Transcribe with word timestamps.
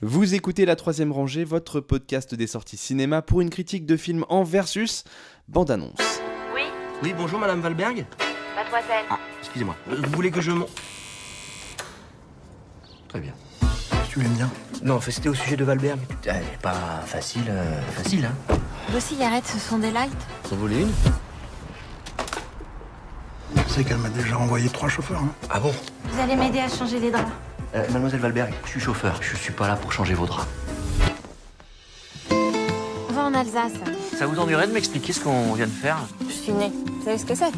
Vous 0.00 0.34
écoutez 0.34 0.64
La 0.64 0.76
Troisième 0.76 1.10
Rangée, 1.12 1.44
votre 1.44 1.80
podcast 1.80 2.34
des 2.34 2.46
sorties 2.46 2.76
cinéma 2.76 3.20
pour 3.20 3.40
une 3.40 3.50
critique 3.50 3.84
de 3.84 3.96
film 3.96 4.24
en 4.28 4.44
versus 4.44 5.02
bande-annonce. 5.48 6.20
Oui, 6.54 6.62
Oui, 7.02 7.14
bonjour 7.16 7.40
Madame 7.40 7.60
Valberg. 7.60 8.06
mademoiselle. 8.54 9.04
Ah, 9.10 9.18
excusez-moi. 9.40 9.74
Euh, 9.90 9.96
Vous 10.04 10.10
voulez 10.12 10.30
que 10.30 10.40
je 10.40 10.52
mon... 10.52 10.66
Très 13.08 13.20
bien. 13.20 13.32
Tu 14.08 14.20
l'aimes 14.20 14.34
bien 14.34 14.50
Non, 14.82 15.00
c'était 15.00 15.28
au 15.30 15.34
sujet 15.34 15.56
de 15.56 15.64
Valberg. 15.64 15.98
Elle 16.26 16.36
est 16.36 16.62
pas 16.62 17.02
facile, 17.04 17.46
euh, 17.48 17.80
facile, 17.92 18.26
hein. 18.26 18.54
Vos 18.90 19.00
cigarettes, 19.00 19.46
ce 19.46 19.58
sont 19.58 19.78
des 19.78 19.90
lights 19.90 20.10
Vous 20.50 20.56
voulez 20.56 20.82
une 20.82 20.92
Tu 23.64 23.68
sais 23.70 23.84
qu'elle 23.84 23.98
m'a 23.98 24.08
déjà 24.10 24.38
envoyé 24.38 24.68
trois 24.68 24.88
chauffeurs. 24.88 25.20
Hein. 25.22 25.32
Ah 25.50 25.58
bon 25.58 25.72
Vous 26.04 26.20
allez 26.20 26.36
m'aider 26.36 26.60
à 26.60 26.68
changer 26.68 27.00
les 27.00 27.10
draps. 27.10 27.28
Euh, 27.74 27.86
Mademoiselle 27.90 28.20
Valberg, 28.20 28.52
je 28.64 28.70
suis 28.70 28.80
chauffeur. 28.80 29.20
Je 29.22 29.36
suis 29.36 29.52
pas 29.52 29.68
là 29.68 29.76
pour 29.76 29.92
changer 29.92 30.14
vos 30.14 30.26
draps. 30.26 30.48
On 32.30 33.12
va 33.12 33.22
en 33.24 33.34
Alsace. 33.34 33.72
Ça 34.18 34.26
vous 34.26 34.38
ennuierait 34.38 34.66
de 34.66 34.72
m'expliquer 34.72 35.12
ce 35.12 35.20
qu'on 35.20 35.52
vient 35.54 35.66
de 35.66 35.70
faire? 35.72 35.98
Je 36.26 36.32
suis 36.32 36.52
née. 36.52 36.72
Vous 36.98 37.04
savez 37.04 37.18
ce 37.18 37.26
que 37.26 37.34
c'est? 37.34 37.52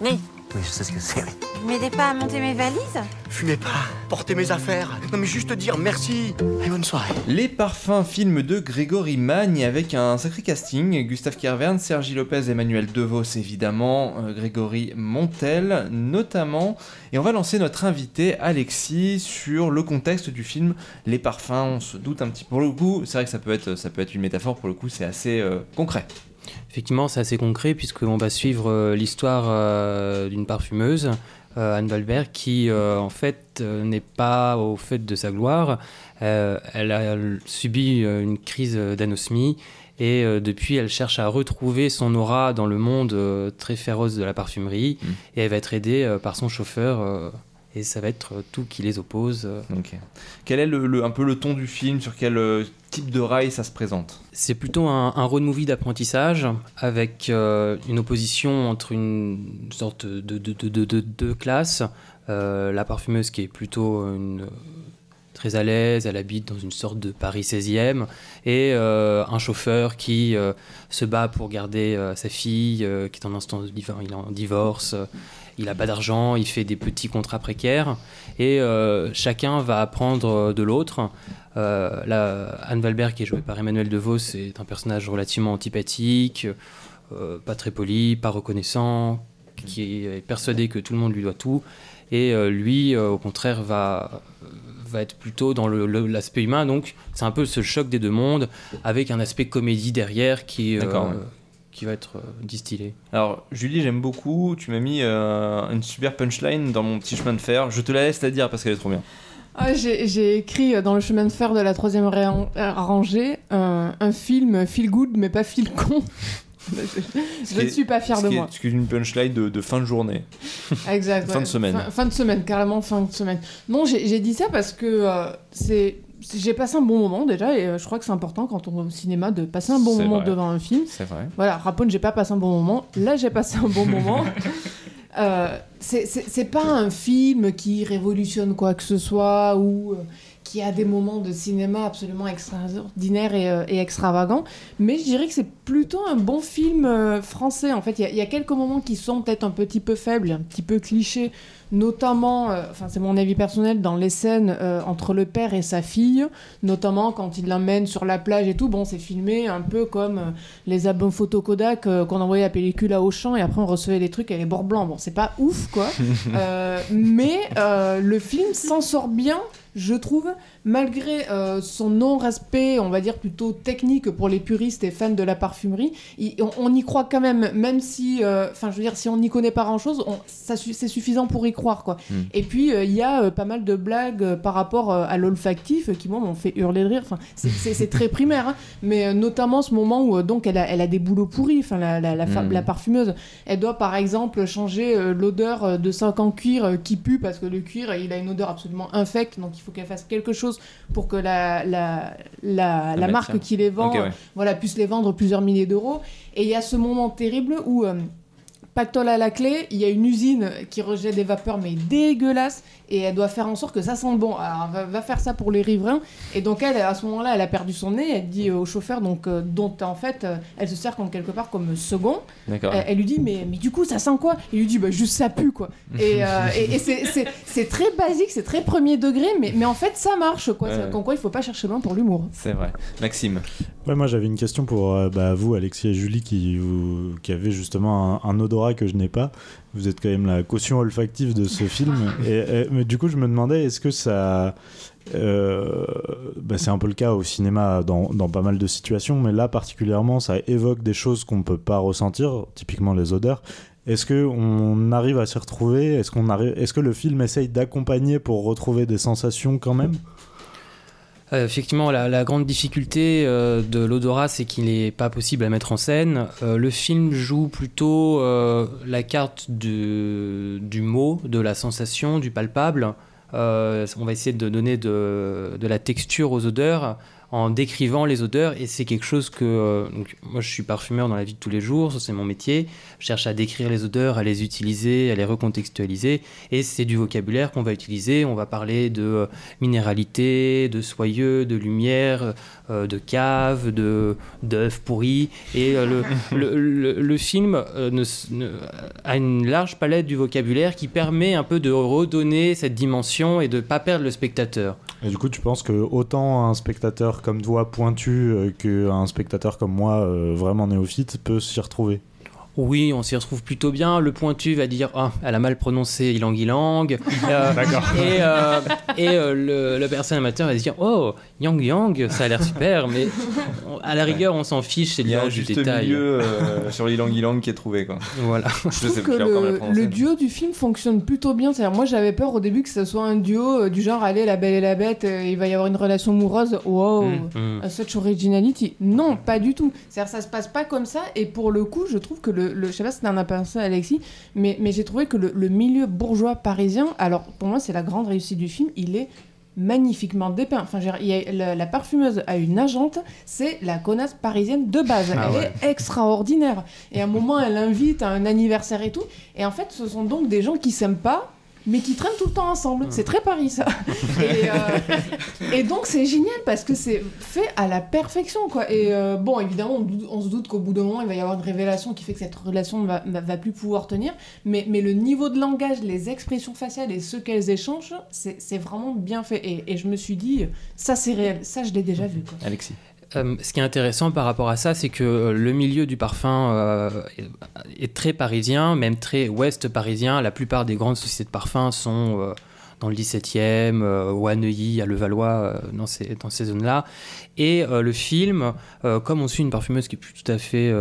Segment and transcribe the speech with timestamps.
[0.00, 0.18] Née.
[0.54, 1.22] Oui, je sais ce que c'est.
[1.22, 1.30] oui.
[1.60, 4.98] Vous m'aidez pas à monter mes valises Fumez pas, portez mes affaires.
[5.12, 7.12] Non, mais juste dire merci et bonne soirée.
[7.28, 11.06] Les parfums, film de Grégory Magne avec un sacré casting.
[11.06, 16.78] Gustave Kervern, Sergi Lopez, Emmanuel Devos évidemment, euh, Grégory Montel notamment.
[17.12, 21.50] Et on va lancer notre invité Alexis sur le contexte du film Les parfums.
[21.52, 22.50] On se doute un petit peu.
[22.50, 24.68] Pour le coup, c'est vrai que ça peut être, ça peut être une métaphore, pour
[24.68, 26.06] le coup c'est assez euh, concret.
[26.70, 31.12] Effectivement, c'est assez concret puisqu'on va suivre euh, l'histoire euh, d'une parfumeuse, euh,
[31.56, 35.78] Anne Valbert, qui euh, en fait euh, n'est pas au fait de sa gloire.
[36.22, 39.56] Euh, elle a subi euh, une crise d'anosmie
[39.98, 44.14] et euh, depuis elle cherche à retrouver son aura dans le monde euh, très féroce
[44.16, 45.06] de la parfumerie Mm.
[45.36, 47.30] et elle va être aidée euh, par son chauffeur euh,
[47.74, 49.42] et ça va être euh, tout qui les oppose.
[49.44, 49.62] euh.
[49.76, 49.92] Ok.
[50.44, 53.20] Quel est le, le- un peu le ton du film Sur quel euh, type de
[53.20, 54.20] rail ça se présente?
[54.32, 56.46] C'est plutôt un, un road movie d'apprentissage
[56.76, 61.82] avec euh, une opposition entre une sorte de, de, de, de, de- de classes.
[62.28, 64.46] Euh, la parfumeuse qui est plutôt une,
[65.34, 68.06] très à l'aise, elle habite dans une sorte de Paris 16e,
[68.44, 70.36] et euh, un chauffeur qui
[70.90, 74.30] se bat pour garder sa fille, qui est en instance de divorce, il est en
[74.30, 74.94] divorce,
[75.58, 77.96] il n'a pas d'argent, il fait des petits contrats précaires,
[78.38, 81.10] et euh, chacun va apprendre de l'autre.
[81.56, 86.46] Euh, Anne Valbert, qui est jouée par Emmanuel DeVos, est un personnage relativement antipathique,
[87.12, 89.24] euh, pas très poli, pas reconnaissant,
[89.56, 91.62] qui est persuadé que tout le monde lui doit tout.
[92.12, 94.22] Et lui, au contraire, va,
[94.90, 96.66] va être plutôt dans l'aspect humain.
[96.66, 98.48] Donc, c'est un peu ce choc des deux mondes,
[98.84, 101.12] avec un aspect comédie derrière qui, euh.
[101.80, 102.92] Qui va être euh, distillé.
[103.10, 104.54] Alors, Julie, j'aime beaucoup.
[104.54, 107.70] Tu m'as mis euh, une super punchline dans mon petit chemin de fer.
[107.70, 109.02] Je te la laisse la dire parce qu'elle est trop bien.
[109.54, 114.12] Ah, j'ai écrit euh, dans le chemin de fer de la troisième euh, rangée un,
[114.12, 116.02] film feel good mais pas feel con.
[117.50, 118.48] je ne suis pas fière Ce de qui est- moi.
[118.50, 120.24] Ce qui est une punchline de, de fin de journée.
[120.90, 121.28] Exact.
[121.30, 121.40] Fin ouais.
[121.44, 121.72] de semaine.
[121.72, 123.40] Fin, fin de semaine, carrément fin de semaine.
[123.70, 125.96] Non, j'ai j'ai dit ça parce que euh, c'est.
[126.34, 128.72] J'ai passé un bon moment déjà et euh, je crois que c'est important quand on
[128.72, 130.26] va au cinéma de passer un bon moment vrai.
[130.26, 130.82] devant un film.
[130.86, 131.28] C'est vrai.
[131.36, 132.86] Voilà, Rapone, j'ai pas passé un bon moment.
[132.96, 134.24] Là, j'ai passé un bon moment.
[135.18, 139.96] Euh, c'est- pas un film qui révolutionne quoi que ce soit ou euh,
[140.44, 144.44] qui a des moments de cinéma absolument extraordinaires et, euh, et extravagants,
[144.78, 147.72] mais je dirais que c'est plutôt un bon film euh, français.
[147.72, 149.80] En fait, il y a- il y, a quelques moments qui sont peut-être un petit
[149.80, 151.32] peu faibles, un petit peu clichés,
[151.72, 155.62] notamment, euh, enfin c'est mon avis personnel, dans les scènes euh, entre le père et
[155.62, 156.26] sa fille,
[156.62, 158.68] notamment quand il l'emmène sur la plage et tout.
[158.68, 160.30] Bon, c'est filmé un peu comme euh,
[160.66, 164.10] les albums photo Kodak qu'on envoyait à pellicule à Auchan et après on recevait les
[164.10, 164.88] trucs avec les bords blancs.
[164.88, 165.86] Bon, c'est pas ouf quoi,
[166.90, 169.38] mais le film s'en sort bien.
[169.76, 170.26] Je trouve,
[170.64, 175.22] malgré euh, son non-respect, on va dire plutôt technique pour les puristes et fans de
[175.22, 178.82] la parfumerie, il- on, on y croit quand même, même si, euh, enfin, je veux
[178.82, 181.96] dire, si on n'y connaît pas grand-chose, c'est suffisant pour y croire, quoi.
[182.10, 182.14] Mm.
[182.34, 185.16] Et puis, euh, il y a euh, pas mal de blagues euh, par rapport à
[185.16, 187.02] l'olfactif qui, moi, m'ont fait hurler de rire.
[187.04, 188.54] Enfin, c'est- très primaire, hein.
[188.82, 192.00] mais notamment ce moment où, donc, elle a, elle a des boulots pourris, enfin, la,
[192.00, 192.52] la, la, fa- Mm.
[192.52, 193.14] la parfumeuse.
[193.46, 197.60] Elle doit, par exemple, changer l'odeur de sac en cuir qui pue parce que le
[197.60, 200.58] cuir, il a une odeur absolument infecte, donc il faut qu'elle fasse quelque chose
[200.92, 203.10] pour que la, la, la, la matière.
[203.10, 204.10] marque qui les vend ouais.
[204.34, 206.00] voilà, puisse les vendre plusieurs milliers d'euros.
[206.34, 207.94] Et il y a ce moment terrible où, euh,
[208.74, 212.62] pactole à la clé, il y a une usine qui rejette des vapeurs, mais dégueulasses,
[212.90, 214.34] et elle doit faire en sorte que ça sente bon.
[214.36, 216.00] Alors, va, va faire ça pour les riverains.
[216.34, 219.00] Et donc, elle, à ce moment-là, elle a perdu son nez, elle dit au chauffeur,
[219.00, 222.18] donc, euh, dont en fait, euh, elle se sert comme quelque part comme second.
[222.48, 222.72] D'accord.
[222.74, 224.36] Elle, elle lui dit, mais, mais du coup, ça sent quoi?
[224.52, 225.68] Il lui dit, bah, juste ça pue, quoi.
[225.98, 229.92] Et, euh, et, et c'est- très basique, c'est très premier degré, mais, mais en fait,
[229.94, 230.68] ça marche, quoi.
[230.90, 232.26] Comme quoi, il faut pas chercher loin pour l'humour.
[232.32, 232.72] C'est vrai.
[233.00, 233.40] Maxime.
[233.86, 237.32] Ouais, moi j'avais une question pour euh, bah, vous, Alexis et Julie, qui, vous- qui
[237.32, 239.32] avez justement un, un odorat que je n'ai pas.
[239.74, 241.94] Vous êtes quand même la caution olfactive de ce film.
[242.26, 244.54] Et, et- mais du coup, je me demandais, est-ce que ça.
[245.14, 245.84] euh,
[246.40, 249.32] bah, c'est un peu le cas au cinéma dans, dans pas mal de situations, mais
[249.32, 253.42] là particulièrement, ça évoque des choses qu'on peut pas ressentir, typiquement les odeurs.
[253.86, 255.94] Est-ce que on arrive à s'y retrouver?
[255.94, 259.92] Est-ce qu'on arrive Est-ce que le film essaye d'accompagner pour retrouver des sensations quand même?
[261.32, 265.72] Euh, effectivement, la, grande difficulté euh, de l'odorat, c'est qu'il n'est pas possible à mettre
[265.72, 266.26] en scène.
[266.42, 268.20] Euh, le film joue plutôt
[268.86, 272.94] la carte du, mot, de la sensation, du palpable.
[273.32, 276.98] On va essayer de donner de la texture aux odeurs
[277.32, 281.08] en décrivant les odeurs et c'est quelque chose que euh, donc, moi je suis parfumeur
[281.08, 282.66] dans la vie de tous les jours, c'est mon métier.
[282.98, 286.96] Je cherche à décrire les odeurs, à les utiliser, à les recontextualiser et c'est du
[286.96, 288.24] vocabulaire qu'on va utiliser.
[288.24, 289.26] On va parler de euh,
[289.60, 292.34] minéralité, de soyeux, de lumière,
[292.70, 296.02] euh, de cave, de d'œufs pourris et euh, le,
[296.36, 298.50] le, le- le film euh, ne ne-
[299.04, 303.48] a une large palette du vocabulaire qui permet un peu de redonner cette dimension et
[303.48, 304.76] de pas perdre le spectateur.
[305.02, 309.58] Et du coup, tu penses que autant un spectateur comme toi pointu euh, qu'un spectateur
[309.58, 312.00] comme moi euh, vraiment néophyte peut s'y retrouver
[312.56, 314.00] Oui, on s'y retrouve plutôt bien.
[314.00, 316.86] Le pointu va dire Ah, elle a mal prononcé ilang ilang.
[317.30, 317.52] Euh,
[317.96, 318.60] Et, euh,
[318.96, 322.42] et euh, le, la personne amateur va se dire Oh, yang yang, ça a l'air
[322.42, 323.08] super, mais
[323.68, 325.58] on- à la rigueur, on s'en fiche, c'est Il y a un l'image du juste
[325.58, 325.86] détail.
[325.86, 327.98] milieu euh, sur l'ilang ilang qui est trouvé quoi.
[328.22, 328.48] Voilà.
[328.64, 331.52] Je Je sais que le, le duo du film fonctionne plutôt bien.
[331.52, 334.24] C'est-à-dire, moi, j'avais peur au début que ce soit un duo euh, du genre, allez,
[334.24, 336.58] la belle et la bête, euh, il va y avoir une relation amoureuse.
[336.64, 337.30] Wow, Mm.
[337.34, 337.60] Mm.
[337.62, 338.74] a such originality.
[338.80, 339.72] Non, pas du tout.
[339.88, 341.00] C'est-à-dire, ça se passe pas comme ça.
[341.16, 343.24] Et pour le coup, je trouve que le, le je sais pas si t'en as
[343.24, 344.00] pensé, Alexis,
[344.34, 347.82] mais, mais j'ai trouvé que le, le milieu bourgeois parisien, alors pour moi, c'est la
[347.82, 348.70] grande réussite du film.
[348.76, 349.08] Il est
[349.56, 350.60] magnifiquement dépeint.
[350.62, 354.80] Enfin, dire, y a- la, la parfumeuse a une agente, c'est la connasse parisienne de
[354.80, 355.12] base.
[355.16, 355.52] Ah elle ouais.
[355.62, 356.64] est extraordinaire.
[356.92, 359.02] Et à un moment, elle invite à un anniversaire et tout.
[359.36, 361.32] Et en fait, ce sont donc des gens qui s'aiment pas,
[361.66, 362.86] mais qui traînent tout le temps ensemble.
[362.90, 363.66] C'est très Paris, ça.
[364.22, 368.70] et, euh, et donc, c'est génial parce que c'est fait à la perfection, quoi.
[368.70, 371.14] Et euh, bon, évidemment, on, doute- on se doute qu'au bout d'un moment, il va
[371.14, 374.12] y avoir une révélation qui fait que cette relation ne va, plus pouvoir tenir.
[374.44, 378.58] Mais, mais le niveau de langage, les expressions faciales et ce qu'elles échangent, c'est c'est
[378.58, 379.44] vraiment bien fait.
[379.46, 380.46] Et, et je me suis dit,
[380.76, 381.38] ça, c'est réel.
[381.42, 382.38] Ça, je l'ai déjà vu, quoi.
[382.46, 382.74] Alexis.
[383.16, 385.96] Euh, ce qui est intéressant par rapport à ça, c'est que euh, le milieu du
[385.96, 386.90] parfum euh,
[387.78, 390.20] est, très parisien, même très ouest parisien.
[390.20, 392.34] La plupart des grandes sociétés de parfums sont
[392.80, 396.84] dans le 17e, euh, ou à Neuilly, à Levallois, euh, dans ces, dans ces zones-là.
[397.36, 398.54] Et euh, le film,
[398.84, 400.72] euh, comme on suit une parfumeuse qui est plus tout à fait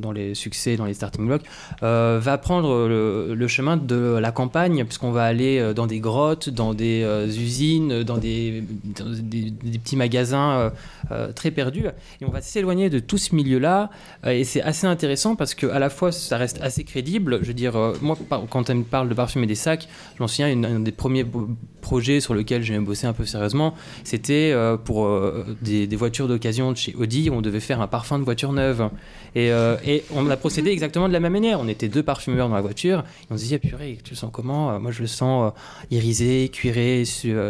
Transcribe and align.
dans 0.00 0.12
les 0.12 0.34
succès, 0.34 0.76
dans 0.76 0.84
les 0.84 0.94
starting 0.94 1.26
blocks, 1.26 1.42
va 1.80 2.38
prendre 2.38 2.88
le, 2.88 3.46
chemin 3.48 3.76
de 3.76 4.18
la 4.20 4.32
campagne, 4.32 4.84
puisqu'on 4.84 5.10
va 5.10 5.24
aller 5.24 5.72
dans 5.74 5.86
des 5.86 6.00
grottes, 6.00 6.48
dans 6.48 6.72
des 6.74 7.04
usines, 7.38 8.02
dans 8.02 8.18
des, 8.18 8.62
des- 8.84 9.52
petits 9.78 9.96
magasins 9.96 10.72
très 11.34 11.50
perdus. 11.50 11.86
Et 12.20 12.24
on 12.24 12.30
va 12.30 12.40
s'éloigner 12.40 12.90
de 12.90 12.98
tout 12.98 13.18
ce 13.18 13.34
milieu-là. 13.34 13.90
et 14.26 14.44
c'est 14.44 14.62
assez 14.62 14.86
intéressant 14.86 15.36
parce 15.36 15.54
que 15.54 15.66
à 15.66 15.78
la 15.78 15.90
fois, 15.90 16.12
ça 16.12 16.38
reste 16.38 16.60
assez 16.62 16.84
crédible. 16.84 17.38
Je 17.42 17.48
veux 17.48 17.54
dire, 17.54 17.74
moi, 18.00 18.16
quand 18.50 18.70
elle 18.70 18.78
me 18.78 18.84
parle 18.84 19.08
de 19.08 19.14
parfumer 19.14 19.46
des 19.46 19.54
sacs, 19.54 19.88
je 20.16 20.22
m'en 20.22 20.28
souviens, 20.28 20.48
un 20.64 20.80
des 20.80 20.92
premiers 20.92 21.23
projets 21.80 22.20
sur 22.20 22.32
lequel 22.34 22.62
j'ai 22.62 22.78
bossé 22.78 23.06
un 23.06 23.12
peu 23.12 23.26
sérieusement, 23.26 23.74
c'était 24.04 24.52
euh, 24.54 24.76
pour 24.76 25.04
euh, 25.06 25.44
des, 25.60 25.86
des 25.86 25.96
voitures 25.96 26.28
d'occasion 26.28 26.72
de 26.72 26.76
chez 26.76 26.94
Audi. 26.94 27.28
On 27.30 27.42
devait 27.42 27.60
faire 27.60 27.80
un 27.80 27.86
parfum 27.86 28.18
de 28.18 28.24
voiture 28.24 28.52
neuve. 28.52 28.88
Et, 29.34 29.50
euh, 29.52 29.76
et 29.84 30.04
on 30.14 30.30
a 30.30 30.36
procédé 30.36 30.70
exactement 30.70 31.08
de 31.08 31.12
la 31.12 31.20
même 31.20 31.32
manière. 31.32 31.60
On 31.60 31.68
était 31.68 31.88
deux 31.88 32.02
parfumeurs 32.02 32.48
dans 32.48 32.54
la 32.54 32.60
voiture. 32.62 33.00
Et 33.00 33.26
on 33.32 33.36
se 33.36 33.42
disait, 33.42 33.58
purée, 33.58 33.98
tu 34.02 34.12
le 34.12 34.16
sens 34.16 34.30
comment? 34.32 34.78
Moi, 34.80 34.92
je 34.92 35.02
le 35.02 35.08
sens 35.08 35.52
irisé, 35.90 36.48
cuiré, 36.52 37.04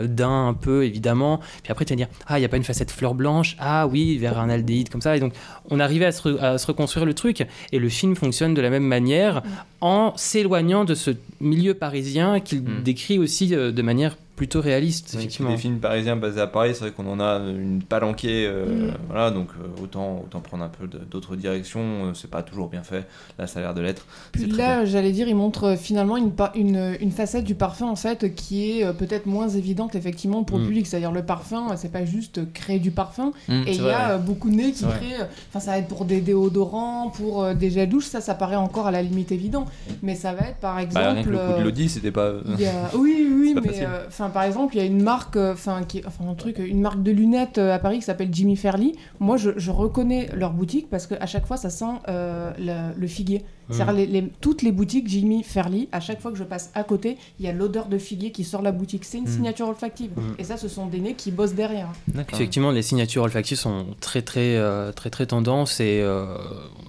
daim 0.08 0.48
un 0.48 0.54
peu, 0.54 0.84
évidemment. 0.84 1.38
Puis 1.62 1.70
après, 1.70 1.84
tu 1.84 1.92
vas 1.92 1.96
dire, 1.96 2.08
ah, 2.26 2.38
il 2.38 2.40
n'y 2.40 2.46
a 2.46 2.48
pas 2.48 2.56
une 2.56 2.64
facette 2.64 2.90
fleur 2.90 3.14
blanche? 3.14 3.56
Ah 3.60 3.86
oui, 3.86 4.16
vers 4.18 4.38
un 4.38 4.48
aldéhyde 4.48 4.88
comme 4.88 5.02
ça. 5.02 5.16
Et 5.16 5.20
donc, 5.20 5.34
on 5.70 5.78
arrivait 5.78 6.06
à 6.06 6.12
se, 6.12 6.28
re- 6.28 6.38
à 6.40 6.58
se 6.58 6.66
reconstruire 6.66 7.06
le 7.06 7.14
truc. 7.14 7.46
Et 7.72 7.78
le 7.78 7.88
film 7.88 8.16
fonctionne 8.16 8.54
de 8.54 8.60
la 8.62 8.70
même 8.70 8.84
manière 8.86 9.42
en 9.80 10.12
s'éloignant 10.16 10.84
de 10.84 10.94
ce 10.94 11.10
milieu 11.40 11.74
parisien 11.74 12.40
qu'il 12.40 12.62
Mm. 12.64 12.82
décrit 12.82 13.18
aussi 13.18 13.54
de 13.70 13.82
manière 13.82 14.16
plutôt 14.36 14.60
réaliste, 14.60 15.08
C'est 15.10 15.18
effectivement. 15.18 15.50
Des 15.50 15.56
films 15.56 15.78
parisiens 15.78 16.16
basés 16.16 16.40
à 16.40 16.46
Paris, 16.46 16.70
c'est 16.74 16.80
vrai 16.80 16.90
qu'on 16.90 17.06
en 17.06 17.20
a 17.20 17.38
une 17.38 17.82
palanquée, 17.82 18.46
euh, 18.48 18.88
Mm. 18.90 18.94
voilà, 19.08 19.30
donc 19.30 19.48
euh, 19.60 19.82
autant, 19.82 20.22
autant 20.24 20.40
prendre 20.40 20.64
un 20.64 20.68
peu 20.68 20.88
d'autres 21.10 21.36
directions, 21.36 21.80
euh, 22.06 22.14
c'est 22.14 22.30
pas 22.30 22.42
toujours 22.42 22.68
bien 22.68 22.82
fait, 22.82 23.06
là 23.38 23.46
ça 23.46 23.60
a 23.60 23.62
l'air 23.62 23.74
de 23.74 23.80
l'être. 23.80 24.06
Puis 24.32 24.46
là, 24.46 24.84
j'allais 24.84 25.12
dire, 25.12 25.28
il 25.28 25.36
montre 25.36 25.76
finalement 25.78 26.16
une, 26.16 26.32
une, 26.56 26.96
une 27.00 27.10
facette 27.12 27.44
du 27.44 27.54
parfum 27.54 27.86
en 27.86 27.96
fait 27.96 28.34
qui 28.34 28.70
est 28.80 28.84
euh, 28.84 28.92
peut-être 28.92 29.26
moins 29.26 29.48
évidente 29.48 29.94
effectivement 29.94 30.42
pour 30.42 30.58
le 30.58 30.64
Mm. 30.64 30.66
public. 30.66 30.86
C'est-à-dire 30.86 31.12
le 31.12 31.22
parfum, 31.22 31.68
c'est 31.76 31.92
pas 31.92 32.04
juste 32.04 32.52
créer 32.52 32.78
du 32.80 32.90
parfum. 32.90 33.32
Mm, 33.48 33.52
Et 33.66 33.70
il 33.70 33.74
y 33.76 33.78
vrai, 33.78 33.92
a 33.94 34.08
ouais. 34.08 34.14
euh, 34.14 34.18
beaucoup 34.18 34.50
de 34.50 34.56
nez 34.56 34.72
qui 34.72 34.84
créent. 34.84 35.26
Enfin, 35.50 35.60
ça 35.60 35.70
va 35.72 35.78
être 35.78 35.88
pour 35.88 36.04
des 36.04 36.20
déodorants, 36.20 37.10
pour 37.10 37.44
euh, 37.44 37.54
des 37.54 37.70
gels 37.70 37.88
douches. 37.88 38.06
Ça, 38.06 38.20
ça 38.20 38.34
paraît 38.34 38.56
encore 38.56 38.86
à 38.86 38.90
la 38.90 39.02
limite 39.02 39.30
évident. 39.32 39.66
Mais 40.02 40.14
ça 40.16 40.32
va 40.32 40.48
être 40.48 40.56
par 40.58 40.74
Bah, 40.76 40.82
exemple. 40.82 41.04
rien 41.06 41.22
que 41.22 41.30
le 41.30 41.38
coup 41.38 41.58
de 41.58 41.62
l'Audi, 41.64 41.88
c'était 41.88 42.10
pas. 42.10 42.32
il 42.58 42.60
y 42.60 42.66
a- 42.66 42.90
Oui, 42.96 43.28
oui, 43.30 43.54
mais. 43.62 43.86
Enfin, 44.24 44.30
par 44.32 44.42
exemple, 44.44 44.74
il 44.74 44.78
y 44.78 44.80
a 44.80 44.84
une 44.84 45.02
marque, 45.02 45.36
euh, 45.36 45.52
enfin, 45.52 45.82
qui, 45.84 46.02
enfin, 46.06 46.28
un 46.28 46.34
truc, 46.34 46.58
une 46.58 46.80
marque 46.80 47.02
de 47.02 47.10
lunettes 47.10 47.58
euh, 47.58 47.74
à 47.74 47.78
Paris 47.78 47.98
qui 47.98 48.04
s'appelle 48.04 48.28
Jimmy 48.32 48.56
Fairly. 48.56 48.94
Moi, 49.20 49.36
je, 49.36 49.50
je 49.56 49.70
reconnais 49.70 50.28
leur 50.34 50.52
boutique 50.52 50.88
parce 50.90 51.06
qu'à 51.06 51.26
chaque 51.26 51.46
fois, 51.46 51.56
ça 51.56 51.70
sent 51.70 51.84
euh, 52.08 52.50
le, 52.58 52.98
le 53.00 53.06
figuier. 53.06 53.44
C'est-à-dire 53.70 53.94
les- 53.94 54.06
les- 54.06 54.28
toutes 54.42 54.60
les 54.60 54.72
boutiques 54.72 55.08
Jimmy 55.08 55.42
Fairly, 55.42 55.88
à 55.90 55.98
chaque 56.00 56.20
fois 56.20 56.30
que 56.30 56.36
je 56.36 56.44
passe 56.44 56.70
à 56.74 56.84
côté, 56.84 57.16
il 57.40 57.46
y 57.46 57.48
a 57.48 57.52
l'odeur 57.52 57.86
de 57.86 57.96
figuier 57.96 58.30
qui 58.30 58.44
sort 58.44 58.60
de 58.60 58.64
la 58.66 58.72
boutique. 58.72 59.06
C'est 59.06 59.16
une 59.16 59.24
Mm. 59.24 59.28
signature 59.28 59.68
olfactive. 59.68 60.10
Mm. 60.16 60.20
Et 60.38 60.44
ça, 60.44 60.58
ce 60.58 60.68
sont 60.68 60.86
des 60.86 61.00
nez 61.00 61.14
qui 61.14 61.30
bossent 61.30 61.54
derrière. 61.54 61.88
Effectivement, 62.30 62.70
les 62.70 62.82
signatures 62.82 63.22
olfactives 63.22 63.56
sont 63.56 63.86
très 64.00 64.20
très 64.20 64.56
euh, 64.56 64.92
très 64.92 65.08
très 65.08 65.24
tendance 65.24 65.80
et 65.80 66.00
euh, 66.02 66.36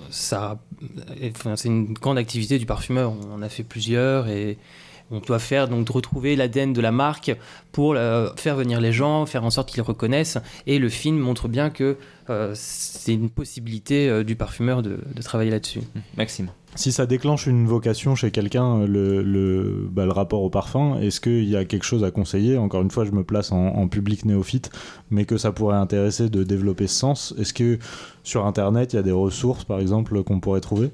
ça, 0.10 0.58
enfin, 1.34 1.56
c'est 1.56 1.70
une 1.70 1.94
grande 1.94 2.18
activité 2.18 2.60
du 2.60 2.66
parfumeur. 2.66 3.14
On 3.32 3.36
en 3.36 3.42
a 3.42 3.48
fait 3.50 3.64
plusieurs 3.64 4.28
et 4.28 4.58
on 5.12 5.20
doit 5.20 5.40
faire 5.40 5.68
donc 5.68 5.86
de 5.86 5.92
retrouver 5.92 6.36
l'ADN 6.36 6.74
de 6.74 6.82
la 6.82 6.92
marque 6.92 7.36
pour 7.72 7.94
euh, 7.96 8.30
faire 8.38 8.56
venir 8.56 8.82
les 8.82 8.92
gens, 8.92 9.26
faire 9.26 9.44
en 9.44 9.50
sorte 9.50 9.70
qu'ils 9.70 9.84
reconnaissent. 9.84 10.38
Et 10.68 10.80
le 10.80 10.90
film 10.90 11.18
montre 11.18 11.48
bien 11.48 11.70
que 11.70 11.98
euh, 12.30 12.52
c'est 12.56 13.14
une 13.14 13.30
possibilité 13.30 14.10
euh, 14.10 14.24
du 14.24 14.36
parfumeur 14.36 14.82
de, 14.82 15.00
de 15.14 15.22
travailler 15.22 15.52
là-dessus. 15.52 15.82
Maxime. 16.18 16.50
Si 16.78 16.92
ça 16.92 17.06
déclenche 17.06 17.48
une 17.48 17.68
vocation 17.68 18.16
chez 18.16 18.32
quelqu'un, 18.32 18.86
le, 18.86 19.22
le, 19.22 19.88
bah, 19.90 20.06
le 20.06 20.12
rapport 20.12 20.42
au 20.42 20.50
parfum, 20.50 21.00
est-ce 21.00 21.22
qu'il 21.22 21.46
y 21.46 21.56
a 21.56 21.64
quelque 21.64 21.86
chose 21.86 22.04
à 22.04 22.12
conseiller? 22.12 22.58
Encore 22.58 22.82
une 22.82 22.92
fois, 22.92 23.06
je 23.06 23.12
me 23.12 23.24
place 23.24 23.54
en, 23.54 23.68
en 23.68 23.88
public 23.88 24.26
néophyte, 24.26 24.72
mais 25.10 25.24
que 25.24 25.38
ça 25.38 25.54
pourrait 25.54 25.78
intéresser 25.78 26.30
de 26.30 26.44
développer 26.44 26.88
ce 26.88 26.96
sens. 26.96 27.34
Est-ce 27.40 27.54
que 27.54 27.80
sur 28.24 28.46
Internet, 28.46 28.92
il 28.92 28.98
y 28.98 29.00
a 29.00 29.04
des 29.04 29.12
ressources, 29.12 29.64
par 29.64 29.80
exemple, 29.80 30.22
qu'on 30.24 30.42
pourrait 30.42 30.60
trouver? 30.60 30.92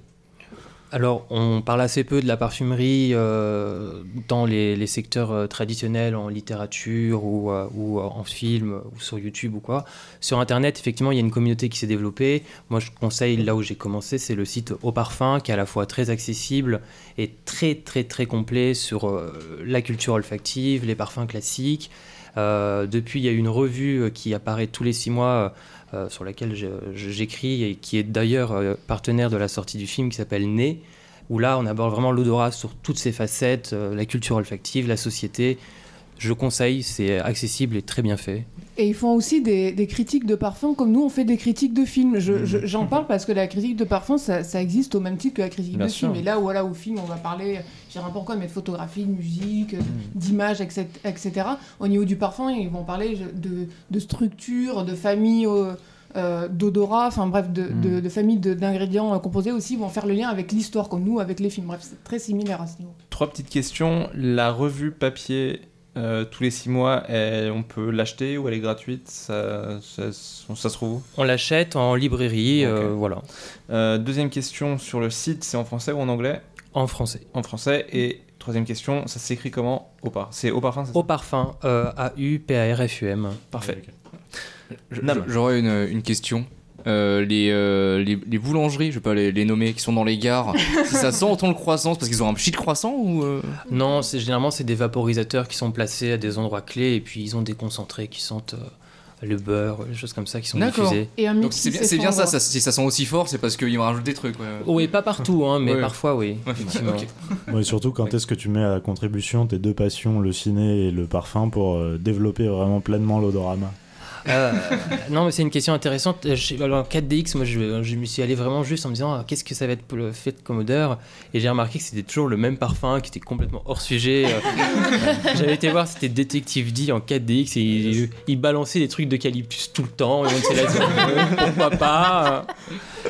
Alors, 0.94 1.26
on 1.30 1.62
parle 1.62 1.80
assez 1.80 2.04
peu 2.04 2.22
de 2.22 2.28
la 2.28 2.36
parfumerie 2.36 3.12
euh, 3.14 4.04
dans 4.28 4.46
les, 4.46 4.88
secteurs 4.88 5.32
euh, 5.32 5.48
traditionnels, 5.48 6.18
en 6.18 6.28
littérature 6.28 7.24
ou, 7.24 7.50
euh, 7.50 7.70
en 7.74 8.26
film 8.26 8.82
ou 8.94 9.00
sur 9.00 9.18
YouTube 9.18 9.56
ou 9.56 9.62
quoi. 9.62 9.86
Sur 10.20 10.40
Internet, 10.40 10.78
effectivement, 10.78 11.14
il 11.14 11.16
y 11.16 11.18
a 11.20 11.22
une 11.22 11.32
communauté 11.32 11.70
qui 11.70 11.78
s'est 11.78 11.88
développée. 11.88 12.44
Moi, 12.70 12.82
je 12.82 12.92
conseille, 12.92 13.38
là 13.38 13.56
où 13.56 13.62
j'ai 13.62 13.76
commencé, 13.76 14.18
c'est 14.18 14.36
le 14.36 14.44
site 14.44 14.74
Au 14.84 14.92
Parfum, 14.92 15.40
qui 15.40 15.52
est 15.52 15.54
à 15.54 15.58
la 15.58 15.66
fois 15.66 15.86
très 15.86 16.10
accessible 16.10 16.82
et 17.18 17.32
très, 17.46 17.76
très, 17.76 18.04
très 18.04 18.26
complet 18.26 18.74
sur 18.74 19.18
la 19.64 19.82
culture 19.82 20.16
olfactive, 20.16 20.86
les 20.86 20.96
parfums 20.96 21.26
classiques. 21.26 21.90
Euh, 22.38 22.88
depuis, 22.88 23.20
il 23.20 23.24
y 23.24 23.30
a 23.30 23.32
une 23.32 23.50
revue 23.50 24.04
euh, 24.04 24.10
qui 24.10 24.34
apparaît 24.34 24.68
tous 24.68 24.84
les 24.84 24.94
six 24.94 25.10
mois. 25.10 25.54
euh, 25.94 26.08
sur 26.08 26.24
laquelle 26.24 26.56
j'écris 26.96 27.66
et 27.66 27.76
qui 27.76 27.98
est 27.98 28.04
d'ailleurs 28.04 28.78
partenaire 28.88 29.30
de 29.30 29.36
la 29.36 29.50
sortie 29.50 29.78
du 29.78 29.88
film 29.88 30.10
qui 30.10 30.16
s'appelle 30.16 30.48
Né, 30.48 30.80
où 31.30 31.38
là 31.38 31.58
on 31.60 31.66
aborde 31.66 31.92
vraiment 31.92 32.14
l'odorat 32.14 32.52
sur 32.52 32.74
toutes 32.76 32.98
ses 32.98 33.12
facettes, 33.12 33.74
la 33.74 34.06
culture 34.06 34.38
olfactive, 34.38 34.88
la 34.88 34.96
société. 34.96 35.58
Je 36.22 36.34
conseille, 36.34 36.84
c'est 36.84 37.18
accessible 37.20 37.76
et 37.78 37.82
très 37.82 38.04
bien 38.04 38.16
fait. 38.16 38.46
Et 38.78 38.88
ils 38.88 38.94
font 38.94 39.14
aussi 39.16 39.42
des, 39.42 39.72
des 39.72 39.88
critiques 39.88 40.26
de 40.28 40.36
parfums 40.36 40.76
comme 40.78 40.92
nous 40.92 41.04
on 41.04 41.10
fait 41.10 41.26
des 41.26 41.36
critiques 41.38 41.74
de 41.74 41.84
films. 41.84 42.20
Je- 42.20 42.46
je- 42.46 42.66
J'en 42.66 42.86
parle 42.86 43.08
parce 43.08 43.26
que 43.26 43.32
la 43.32 43.48
critique 43.48 43.76
de 43.76 43.84
parfum 43.84 44.18
ça, 44.20 44.44
ça 44.44 44.62
existe 44.62 44.94
au 44.94 45.00
même 45.00 45.18
titre 45.18 45.38
que 45.38 45.42
la 45.42 45.50
critique 45.50 45.78
Bien 45.78 45.88
de 45.88 45.92
sûr. 45.92 46.10
film. 46.12 46.20
Et 46.20 46.24
là 46.24 46.38
voilà 46.38 46.64
au 46.64 46.74
film 46.76 46.98
on 47.00 47.06
va 47.08 47.16
parler, 47.16 47.60
je 47.90 47.94
sais 47.94 48.00
pas 48.00 48.24
quoi, 48.26 48.36
mais 48.36 48.46
de 48.46 48.52
photographie, 48.52 49.04
de 49.06 49.12
musique, 49.12 49.74
Mm. 49.74 49.80
d'images, 50.16 50.62
etc., 50.62 50.86
etc. 51.06 51.32
Au 51.80 51.88
niveau 51.88 52.06
du 52.06 52.16
parfum 52.18 52.52
ils 52.52 52.70
vont 52.70 52.84
parler 52.84 53.18
de, 53.36 53.68
de 53.90 54.00
structure, 54.00 54.86
de 54.86 54.94
famille. 54.96 55.48
euh, 55.48 55.74
euh, 56.18 56.50
d'odorat, 56.50 57.08
enfin 57.08 57.26
bref, 57.26 57.50
de, 57.54 57.62
Mm. 57.64 57.82
de, 57.82 58.00
de 58.02 58.10
famille 58.10 58.36
de- 58.38 58.54
d'ingrédients 58.54 59.14
euh, 59.16 59.18
composés 59.20 59.54
aussi, 59.54 59.78
vont 59.78 59.88
faire 59.88 60.06
le 60.06 60.14
lien 60.14 60.28
avec 60.28 60.52
l'histoire, 60.52 60.90
comme 60.90 61.06
nous 61.06 61.22
avec 61.22 61.40
les 61.40 61.50
films. 61.50 61.68
Bref, 61.68 61.80
c'est 61.84 62.04
très 62.04 62.20
similaire 62.20 62.62
à 62.62 62.68
ce 62.68 62.80
niveau. 62.80 62.92
Trois 63.10 63.30
petites 63.30 63.50
questions. 63.50 64.10
La 64.14 64.52
revue 64.52 64.92
papier 64.92 65.62
euh, 65.98 66.24
tous 66.26 66.44
les 66.44 66.52
six 66.52 66.70
mois, 66.70 67.04
elle- 67.10 67.52
on 67.52 67.64
peut 67.64 67.90
l'acheter 67.92 68.38
ou 68.38 68.48
elle 68.48 68.54
est 68.54 68.60
gratuite 68.60 69.10
ça, 69.10 69.80
ça, 69.82 70.04
ça 70.12 70.70
se 70.70 70.74
trouve 70.74 70.94
où? 70.94 71.04
On 71.18 71.24
l'achète 71.24 71.76
en 71.76 71.96
librairie, 71.96 72.64
euh, 72.66 72.90
voilà, 72.96 73.22
Euh, 73.70 73.98
Deuxième 73.98 74.30
question 74.30 74.78
sur 74.78 75.00
le 75.00 75.10
site, 75.10 75.44
c'est 75.44 75.58
en 75.58 75.66
français 75.66 75.92
ou 75.92 76.00
en 76.00 76.08
anglais? 76.08 76.42
En 76.74 76.88
français. 76.88 77.22
En 77.34 77.44
français. 77.44 77.86
Et 77.92 78.22
troisième 78.40 78.64
question, 78.66 79.06
ça 79.08 79.20
s'écrit 79.20 79.52
comment? 79.52 79.92
Au 80.02 80.10
par. 80.10 80.30
C'est 80.32 80.50
au 80.52 80.62
parfum, 80.62 80.86
Au 80.94 81.04
parfum, 81.04 81.52
A-U-P-A-R-F-U-M. 81.62 83.30
Parfait. 83.52 83.82
J'aurais 85.28 85.60
une, 85.60 85.88
une 85.90 86.02
question. 86.02 86.46
Euh, 86.88 87.26
les, 87.26 87.50
euh, 87.52 88.04
les, 88.04 88.18
les 88.30 88.38
boulangeries, 88.40 88.92
je 88.92 88.96
vais 88.96 89.02
pas 89.02 89.14
les, 89.14 89.32
les 89.32 89.46
nommer, 89.46 89.74
qui 89.74 89.82
sont 89.82 89.94
dans 89.94 90.04
les 90.04 90.18
gares, 90.18 90.54
si 90.86 90.96
ça 90.96 91.12
sent 91.12 91.26
autant 91.26 91.48
le 91.48 91.54
croissant, 91.54 91.94
c'est 91.94 92.00
parce 92.00 92.10
qu'ils 92.10 92.24
ont 92.24 92.30
un 92.30 92.36
shit 92.36 92.56
croissant 92.56 92.94
ou 92.98 93.24
euh, 93.24 93.42
Non, 93.70 94.02
c'est 94.02 94.20
généralement 94.20 94.52
c'est 94.52 94.64
des 94.64 94.76
vaporisateurs 94.76 95.48
qui 95.48 95.58
sont 95.58 95.72
placés 95.72 96.12
à 96.14 96.18
des 96.18 96.38
endroits 96.38 96.62
clés 96.62 96.96
et 96.96 97.00
puis 97.02 97.22
ils 97.22 97.36
ont 97.36 97.42
des 97.42 97.54
concentrés 97.54 98.08
qui 98.08 98.22
sentent 98.22 98.56
euh, 98.56 98.66
le 99.24 99.36
beurre, 99.38 99.86
les 99.88 99.94
choses 99.94 100.14
comme 100.14 100.26
ça 100.26 100.42
qui 100.42 100.48
sont 100.48 100.58
D'accord. 100.58 100.86
diffusées. 100.90 101.08
Et 101.18 101.28
un 101.28 101.36
Donc 101.36 101.54
c'est 101.54 101.70
bien, 101.70 101.84
c'est 101.84 101.98
bien 102.00 102.12
ça, 102.12 102.26
si 102.40 102.60
ça 102.60 102.72
sent 102.72 102.84
aussi 102.84 103.06
fort, 103.06 103.28
c'est 103.28 103.38
parce 103.38 103.56
qu'ils 103.56 103.78
vont 103.78 103.84
rajouter 103.84 104.12
des 104.12 104.16
trucs. 104.16 104.40
ouais. 104.40 104.46
Oui, 104.66 104.88
pas 104.88 105.04
partout, 105.04 105.46
hein, 105.46 105.60
mais 105.60 105.76
Ouais. 105.76 105.82
parfois 105.82 106.16
oui. 106.16 106.38
Ouais, 107.54 107.64
surtout 107.64 107.92
quand 107.92 108.12
est-ce 108.16 108.26
que 108.26 108.34
tu 108.34 108.50
mets 108.50 108.64
à 108.64 108.80
contribution 108.80 109.46
tes 109.46 109.60
deux 109.60 109.76
passions, 109.76 110.20
le 110.22 110.32
ciné 110.32 110.88
et 110.88 110.92
le 110.92 111.06
parfum, 111.06 111.50
pour 111.50 111.76
euh, 111.76 112.00
développer 112.02 112.48
vraiment 112.48 112.80
pleinement 112.82 113.20
l'odorama 113.20 113.72
Euh, 114.28 114.52
non, 115.10 115.26
mais 115.26 115.32
c'est 115.32 115.42
une 115.42 115.50
question 115.50 115.74
intéressante. 115.74 116.26
Euh, 116.26 116.36
alors, 116.64 116.86
en 116.86 116.88
4DX, 116.88 117.36
moi, 117.38 117.46
je, 117.46 117.82
je 117.82 117.96
me 117.96 118.06
suis 118.06 118.22
allé 118.22 118.36
vraiment 118.36 118.64
juste 118.64 118.86
en 118.86 118.90
me 118.90 118.94
disant 118.94 119.14
ah, 119.14 119.24
qu'est-ce 119.28 119.44
que 119.44 119.56
ça 119.56 119.66
va 119.68 119.74
être 119.74 119.82
pour 119.82 119.98
le 119.98 120.12
fait 120.12 120.44
comme 120.44 120.60
odeur 120.60 121.00
Et 121.34 121.40
j'ai 121.40 121.50
remarqué 121.50 121.80
que 121.80 121.86
c'était 121.86 122.04
toujours 122.04 122.28
le 122.28 122.38
même 122.38 122.58
parfum 122.58 123.00
qui 123.02 123.10
était 123.10 123.20
complètement 123.20 123.62
hors 123.66 123.82
sujet. 123.82 124.26
Euh, 124.28 124.40
J'avais 125.36 125.56
été 125.56 125.70
voir, 125.70 125.88
c'était 125.88 126.10
Detective 126.10 126.72
D 126.72 126.92
en 126.92 127.00
4DX 127.00 127.58
et 127.58 127.62
il, 127.62 128.10
il 128.28 128.40
balançait 128.40 128.80
des 128.80 128.88
trucs 128.88 129.08
d'eucalyptus 129.10 129.72
tout 129.74 129.84
le 129.84 129.90
temps. 129.90 130.26
Et 130.26 130.30
on 130.34 130.38
était 130.38 130.64
là, 130.64 130.70
euh, 130.72 131.26
pourquoi 131.46 131.70
pas 131.72 132.46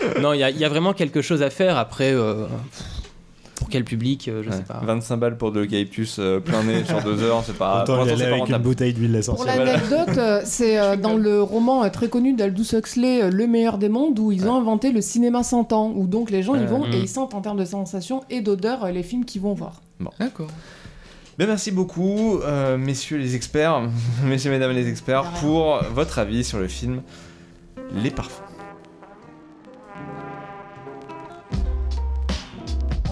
euh. 0.01 0.21
Non, 0.21 0.33
il 0.33 0.39
y, 0.39 0.43
a- 0.43 0.49
il 0.49 0.57
y 0.57 0.65
a 0.65 0.69
vraiment 0.69 0.93
quelque 0.93 1.21
chose 1.21 1.41
à 1.43 1.49
faire. 1.49 1.77
Après, 1.77 2.11
euh, 2.13 2.45
quel 3.71 3.83
public, 3.83 4.27
euh, 4.27 4.43
je 4.43 4.49
Ouais. 4.49 4.55
sais 4.57 4.63
pas. 4.63 4.81
25 4.83 5.17
balles 5.17 5.37
pour 5.37 5.51
de 5.51 5.59
l'eucalyptus 5.61 6.17
euh, 6.19 6.39
plein 6.39 6.61
nez 6.63 6.83
sur 6.85 7.01
deux 7.01 7.23
heures, 7.23 7.41
c'est 7.45 7.57
pas. 7.57 7.81
Autant 7.83 7.97
pour 7.97 8.07
y 8.07 8.11
aller 8.11 8.25
avec 8.25 8.47
une 8.49 8.57
bouteille 8.57 8.93
d'huile 8.93 9.09
Pour 9.11 9.19
essentielle. 9.19 9.63
l'anecdote, 9.65 10.17
euh, 10.17 10.41
c'est 10.45 10.77
euh, 10.77 10.95
dans 10.97 11.15
le 11.15 11.41
roman 11.41 11.83
euh, 11.83 11.89
très 11.89 12.09
connu 12.09 12.33
d'Aldous 12.33 12.75
Huxley, 12.75 13.23
euh, 13.23 13.29
Le 13.31 13.47
meilleur 13.47 13.77
des 13.79 13.89
mondes, 13.89 14.19
où 14.19 14.31
ils 14.31 14.47
ont 14.47 14.55
inventé 14.55 14.91
le 14.91 15.01
cinéma 15.01 15.41
sentant, 15.43 15.91
où 15.95 16.05
donc 16.05 16.29
les 16.29 16.43
gens 16.43 16.55
ils 16.55 16.67
vont 16.67 16.85
mm. 16.87 16.93
et 16.93 16.97
ils 16.99 17.07
sentent 17.09 17.33
en 17.33 17.41
termes 17.41 17.57
de 17.57 17.65
sensations 17.65 18.21
et 18.29 18.41
d'odeur 18.41 18.83
euh, 18.85 18.91
les 18.91 19.01
films 19.03 19.25
qu'ils 19.25 19.41
vont 19.41 19.53
voir. 19.53 19.81
D'accord. 20.19 20.47
Ben, 21.37 21.47
merci 21.47 21.71
beaucoup, 21.71 22.39
euh, 22.43 22.77
messieurs 22.77 23.17
les 23.17 23.35
experts, 23.35 23.81
messieurs, 24.25 24.51
mesdames 24.51 24.71
les 24.73 24.87
experts, 24.89 25.23
pour 25.39 25.81
votre 25.93 26.19
avis 26.19 26.43
sur 26.43 26.59
le 26.59 26.67
film 26.67 27.01
Les 28.03 28.11
Parfums. 28.11 28.43